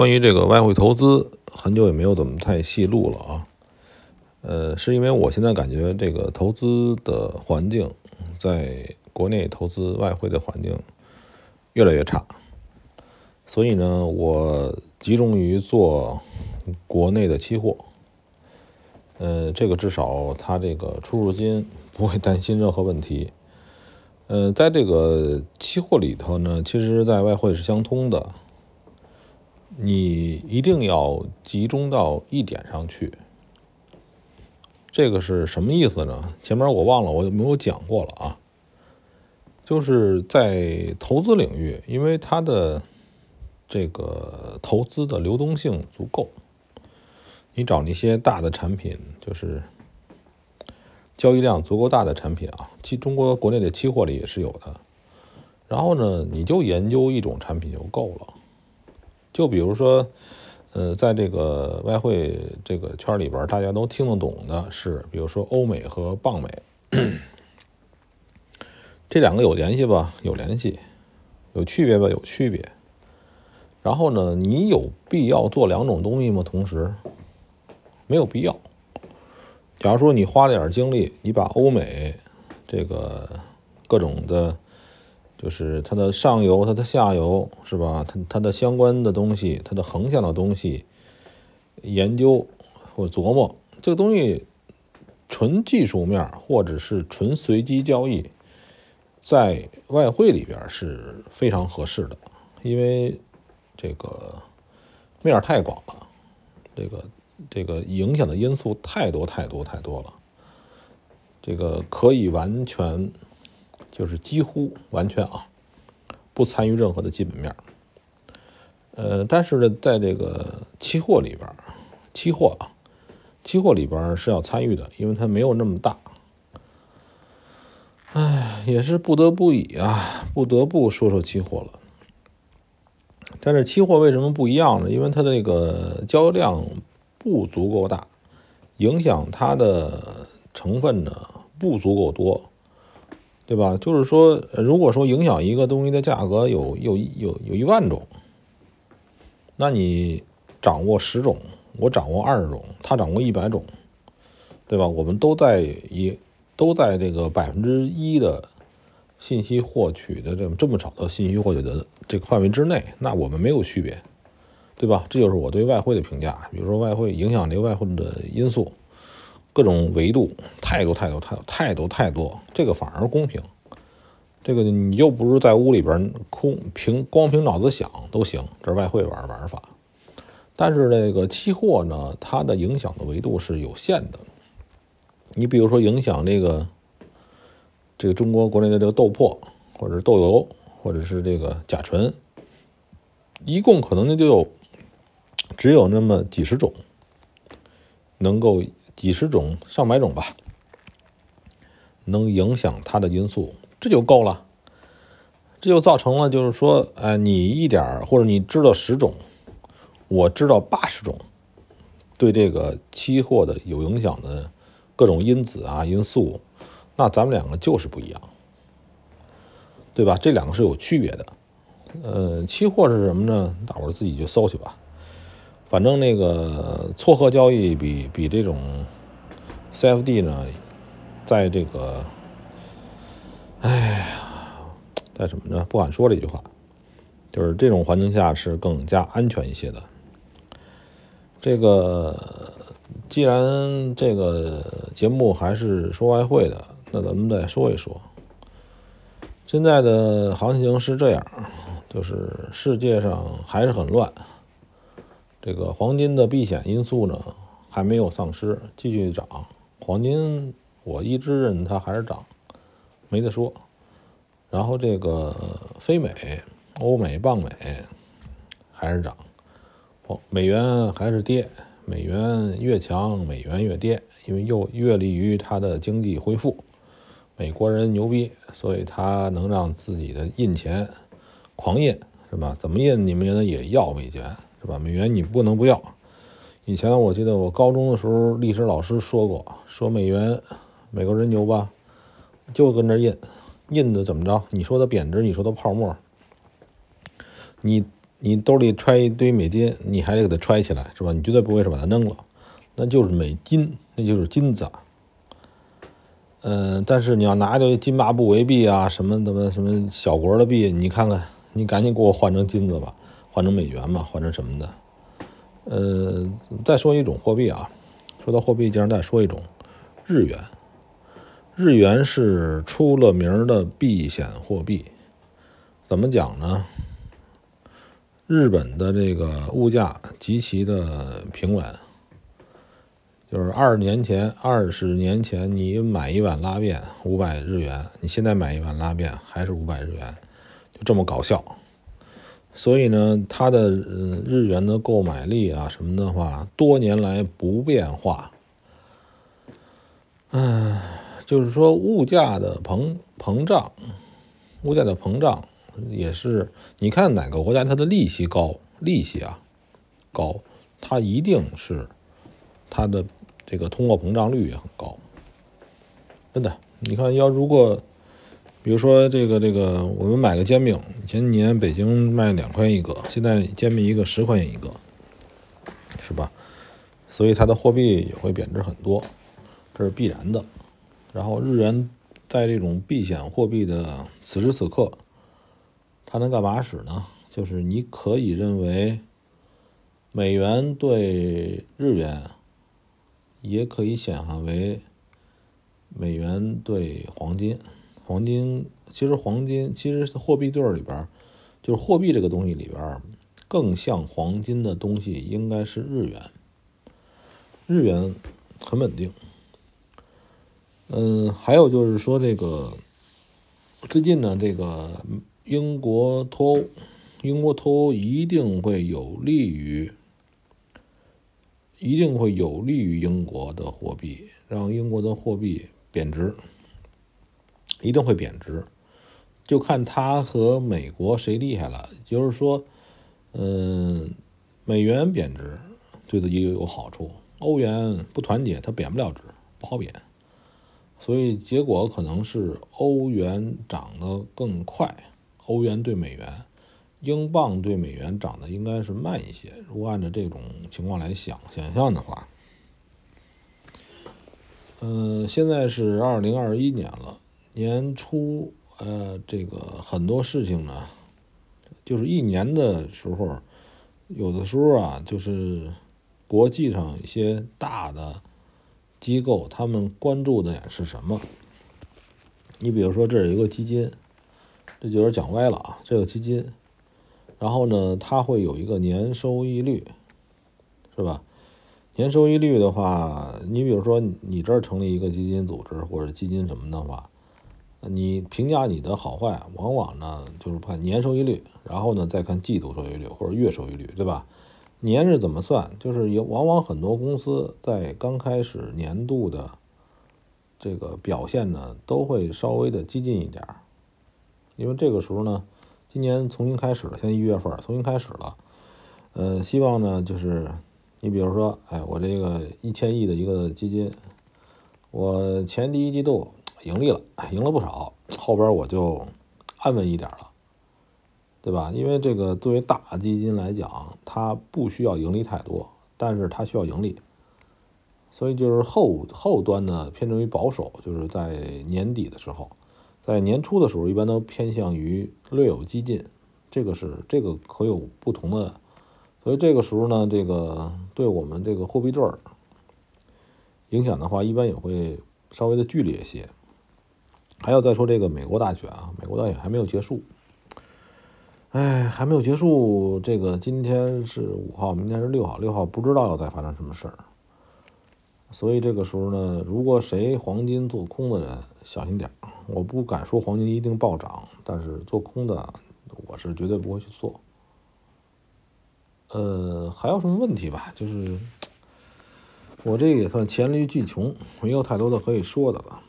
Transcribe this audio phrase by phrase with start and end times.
[0.00, 3.46] 关于这个外汇投资，很久也没有怎么太细录了啊。
[4.40, 7.90] 呃，是因为我现在感觉这个投资的环境，
[8.38, 10.74] 在国内投资外汇的环境
[11.74, 12.24] 越来越差，
[13.44, 16.22] 所以呢，我集中于做
[16.86, 17.76] 国内的期货。
[19.18, 23.30] 呃，这个至少它这个出入金不会担心任何问题。
[24.28, 28.30] 呃，在这个期货里头呢，其实在外汇是相通的。
[29.76, 33.12] 你一定要集中到一点上去，
[34.90, 36.34] 这个是什么意思呢？
[36.42, 38.38] 前面我忘了，我有没有讲过了啊？
[39.64, 42.82] 就是在投资领域，因为它的
[43.68, 46.30] 这个投资的流动性足够，
[47.54, 49.62] 你找那些大的产品，就是
[51.16, 54.80] 交易量足够大的产品啊，期中国国内的期货里也是有的。
[55.68, 58.34] 然后呢，你就研究一种产品就够了。
[59.32, 60.06] 就比如说，
[60.72, 66.48] 呃，在这个外汇这个圈里边，大家都听得懂的是，比如说欧美和棒美，
[69.08, 70.12] 这两个有联系吧？
[70.22, 70.80] 有联系，
[71.52, 72.08] 有区别吧？
[72.08, 72.68] 有区别。
[73.82, 76.42] 然后呢，你有必要做两种东西吗？
[76.42, 76.92] 同时，
[78.06, 78.56] 没有必要。
[79.78, 82.16] 假如说你花了点精力，你把欧美
[82.66, 83.28] 这个
[83.86, 84.56] 各种的。
[85.42, 88.04] 就是它的上游，它的下游，是吧？
[88.06, 90.84] 它它的相关的东西，它的横向的东西，
[91.80, 92.46] 研究
[92.94, 94.44] 或琢磨这个东西，
[95.30, 98.28] 纯技术面或者是纯随机交易，
[99.22, 102.18] 在外汇里边是非常合适的，
[102.60, 103.18] 因为
[103.78, 104.34] 这个
[105.22, 106.06] 面太广了，
[106.76, 107.04] 这个
[107.48, 110.12] 这个影响的因素太多太多太多了，
[111.40, 113.10] 这个可以完全。
[113.90, 115.46] 就是几乎完全啊，
[116.34, 117.54] 不参与任何的基本面。
[118.96, 121.48] 呃，但是呢，在这个期货里边，
[122.12, 122.72] 期货啊，
[123.44, 125.98] 期货里边是要参与的，因为它没有那么大。
[128.12, 131.78] 哎，也是不得不已啊，不得不说说期货了。
[133.38, 134.90] 但是期货为什么不一样呢？
[134.90, 136.66] 因为它那个交易量
[137.16, 138.08] 不足够大，
[138.78, 142.49] 影响它的成分呢不足够多。
[143.50, 143.76] 对吧？
[143.80, 148.06] 就是说，如果说影响一个东西的价格有有有有一万种，
[149.56, 150.22] 那你
[150.62, 151.36] 掌握十种，
[151.76, 153.64] 我掌握二十种，他掌握一百种，
[154.68, 154.86] 对吧？
[154.86, 156.16] 我们都在一
[156.54, 158.44] 都在这个百分之一的
[159.18, 164.00] 信息获取的这么这么少的信息获取的这个范围之内，那我们没有区别，
[164.76, 165.04] 对吧？
[165.10, 166.38] 这就是我对外汇的评价。
[166.52, 168.70] 比如说，外汇影响这个外汇的因素。
[169.60, 170.30] 各种维度
[170.62, 173.42] 太多太多太多太多太多，这个反而公平。
[174.42, 179.62] 这个你又不是在屋里边空凭光凭脑子想都行，这是外汇玩玩法。
[180.56, 184.18] 但是这个期货呢，它的影响的维度是有限的。
[185.34, 186.66] 你比如说影响这个
[187.98, 189.36] 这个中国国内的这个豆粕，
[189.78, 190.48] 或者是豆油，
[190.82, 192.14] 或者是这个甲醇，
[193.44, 194.48] 一共可能就有
[195.58, 196.72] 只有那么几十种
[198.16, 198.62] 能够。
[199.00, 200.36] 几十种、上百种吧，
[202.04, 204.44] 能影响它的因素，这就够了。
[205.58, 209.14] 这就造成了，就是说，哎，你一点或者你知道十种，
[210.08, 211.18] 我知道八十种，
[212.18, 214.50] 对这个期货的有影响的
[214.94, 216.38] 各种因子啊、因素，
[216.96, 218.20] 那咱们两个就是不一样，
[219.94, 220.18] 对吧？
[220.18, 221.26] 这两个是有区别的。
[222.02, 223.56] 呃，期货是什么呢？
[223.66, 224.76] 大伙自己就搜去吧。
[225.70, 228.84] 反正那个撮合交易比比这种
[229.72, 230.44] CFD 呢，
[231.24, 232.04] 在这个，
[233.60, 234.06] 哎呀，
[235.14, 235.64] 在什么呢？
[235.68, 236.42] 不敢说这句话，
[237.30, 239.80] 就是这种环境下是更加安全一些的。
[241.40, 242.52] 这个
[243.08, 248.00] 既然这个节目还是说外汇的，那咱们再说一说，
[249.46, 251.24] 现在的行情是这样，
[251.88, 254.12] 就是世界上还是很乱。
[255.42, 257.18] 这个黄金的避险因素呢
[257.68, 259.26] 还没有丧失，继续涨。
[259.80, 260.52] 黄金
[260.84, 262.24] 我一直认它还是涨，
[263.08, 263.52] 没得说。
[264.50, 265.34] 然后这个
[265.78, 266.42] 非美、
[266.80, 267.48] 欧美、镑美
[268.72, 269.16] 还是涨，
[270.28, 271.48] 美元还是跌。
[271.86, 276.62] 美元越强，美元越跌，因为又越利于它的经济恢复。
[277.36, 280.88] 美国人牛逼，所以他能让自己的印钱
[281.56, 281.98] 狂印，
[282.30, 282.54] 是吧？
[282.60, 284.36] 怎么印，你们也要美元。
[284.60, 284.78] 是吧？
[284.78, 285.80] 美元你不能不要。
[286.66, 290.40] 以前我记得我高中的时候，历史老师说过，说美元，
[290.90, 291.70] 美国人牛吧，
[292.52, 293.16] 就跟那印，
[293.70, 294.42] 印的怎么着？
[294.50, 295.96] 你说它贬值，你说它泡沫，
[297.62, 297.84] 你
[298.18, 301.12] 你兜里揣一堆美金，你还得给它揣起来，是吧？
[301.12, 302.16] 你绝对不会是把它扔了，
[302.76, 304.70] 那就是美金，那就是金子。
[306.42, 311.22] 嗯，但是你要拿着津巴布韦币啊，什么的什么小国的币，你看看，
[311.52, 312.94] 你赶紧给我换成金子吧，
[313.30, 314.68] 换成美元嘛，换成什么的？
[315.64, 316.32] 呃，
[316.64, 317.70] 再说一种货币啊，
[318.24, 319.42] 说到货币，竟然再说一种
[320.04, 320.38] 日元。
[321.54, 324.84] 日元是出了名的避险货币，
[325.86, 326.64] 怎么讲呢？
[328.26, 331.64] 日本的这个物价极其的平稳。
[333.30, 340.16] 就是二十年前，二十年前你买一碗拉面五百日元，你现在买一碗拉面还是五百日元，
[340.72, 341.44] 就这么搞笑。
[342.52, 348.30] 所以呢，它的日元的购买力啊什么的话，多年来不变化。
[350.32, 350.80] 嗯，
[351.26, 353.72] 就是说物价的膨膨胀，
[354.62, 355.44] 物价的膨胀
[355.88, 359.40] 也是，你看哪个国家它的利息高，利息啊
[360.12, 360.40] 高，
[360.80, 361.88] 它一定是
[362.68, 363.04] 它的。
[363.46, 364.96] 这个通货膨胀率也很高，
[366.32, 366.56] 真的。
[366.78, 367.82] 你看，要如果，
[368.62, 374.74] 比如说这个这个，我们买个煎饼，前几年北京卖两块钱一个，现在煎饼一个十块钱一个，
[376.02, 376.30] 是吧？
[377.08, 379.02] 所以它的货币也会贬值很多，
[379.74, 380.44] 这是必然的。
[381.12, 381.88] 然后日元
[382.28, 384.92] 在这种避险货币的此时此刻，
[386.06, 387.06] 它能干嘛使呢？
[387.30, 389.00] 就是你可以认为
[390.12, 392.30] 美元对日元。
[393.42, 394.82] 也可以想象为
[395.88, 397.58] 美元兑黄金，
[398.10, 401.06] 黄金其实黄金其实货币对里边，
[401.62, 403.00] 就是货币这个东西里边
[403.46, 406.20] 更像黄金的东西应该是日元，
[407.68, 408.12] 日元
[408.58, 409.12] 很稳定。
[410.88, 412.72] 嗯，还有就是说这个
[413.88, 415.04] 最近呢，这个
[415.44, 416.64] 英国脱欧，
[417.22, 419.92] 英国脱欧一定会有利于。
[421.78, 426.34] 一定会有利于英国的货币，让英国的货币贬值，
[427.82, 428.64] 一定会贬值，
[429.44, 431.88] 就看它和美国谁厉害了。
[432.04, 432.64] 就是说，
[433.32, 434.14] 嗯，
[434.64, 435.58] 美元贬值
[436.06, 439.22] 对自己有好处，欧元不团结，它贬不了值，
[439.58, 439.92] 不好贬，
[440.98, 444.94] 所以结果可能是欧元涨得更快，
[445.46, 446.44] 欧元对美元。
[447.02, 449.54] 英镑对美元涨得应该是慢一些。
[449.66, 452.28] 如果按照这种情况来想想象的话，
[454.80, 457.18] 嗯，现在是二零二一年了，
[457.60, 460.86] 年初，呃，这个很多事情呢，
[461.84, 463.36] 就是一年的时候，
[464.08, 465.70] 有的时候啊，就是
[466.26, 468.22] 国际上一些大的
[468.98, 471.20] 机构，他们关注的是什么？
[472.60, 473.90] 你比如说，这有一个基金，
[474.80, 476.50] 这就是讲歪了啊，这个基金。
[477.38, 479.86] 然后呢，它会有一个年收益率，
[480.96, 481.22] 是吧？
[481.96, 487.10] 年收益率的话，你比如说你这儿成立一个基金组织或者基金什么的话，
[487.80, 494.26] 你评价你的好坏，往往呢就是看年收益率，然后呢再看季度收益率或者月收益率，对吧？
[494.80, 495.70] 年是怎么算？
[495.78, 499.50] 就是有往往很多公司在刚开始年度的
[500.58, 503.56] 这个表现呢，都会稍微的激进一点儿，
[504.56, 505.44] 因为这个时候呢。
[505.92, 508.36] 今年重新开始了，现在一月份重新开始了，
[509.14, 510.48] 呃，希望呢就是
[511.00, 513.90] 你比如说，哎，我这个一千亿的一个基金，
[514.92, 516.28] 我前第一季度
[516.62, 517.00] 盈利了，
[517.30, 519.06] 赢了不少，后边我就
[519.56, 520.30] 安稳一点了，
[521.40, 521.72] 对吧？
[521.74, 527.00] 因为这个作为大基金来讲，它不需要盈利太多，但是它需要盈利，
[528.10, 532.50] 所以就是后后端呢偏重于保守，就是在年底的时候。
[533.02, 536.04] 在年初的时候，一般都偏向于略有激进，
[536.50, 538.60] 这个是这个可有不同的，
[539.24, 542.18] 所以这个时候呢，这个对我们这个货币对儿
[543.70, 545.00] 影响的话，一般也会
[545.32, 546.28] 稍微的剧烈一些。
[547.42, 550.02] 还要再说这个美国大选啊，美国大选还没有结束，
[551.52, 553.00] 哎，还没有结束。
[553.02, 556.98] 这个今天是五号，明天是六号，六号不知道要再发生什么事儿。
[558.30, 562.28] 所以这个时候呢，如果谁黄金做空的人，小心点儿。
[562.46, 565.52] 我不敢说黄金一定暴涨，但是做空的
[566.06, 567.20] 我是绝对不会去做。
[569.08, 570.72] 呃，还有什么问题吧？
[570.74, 571.18] 就是
[572.64, 575.80] 我这也算黔驴技穷，没有太多的可以说的了。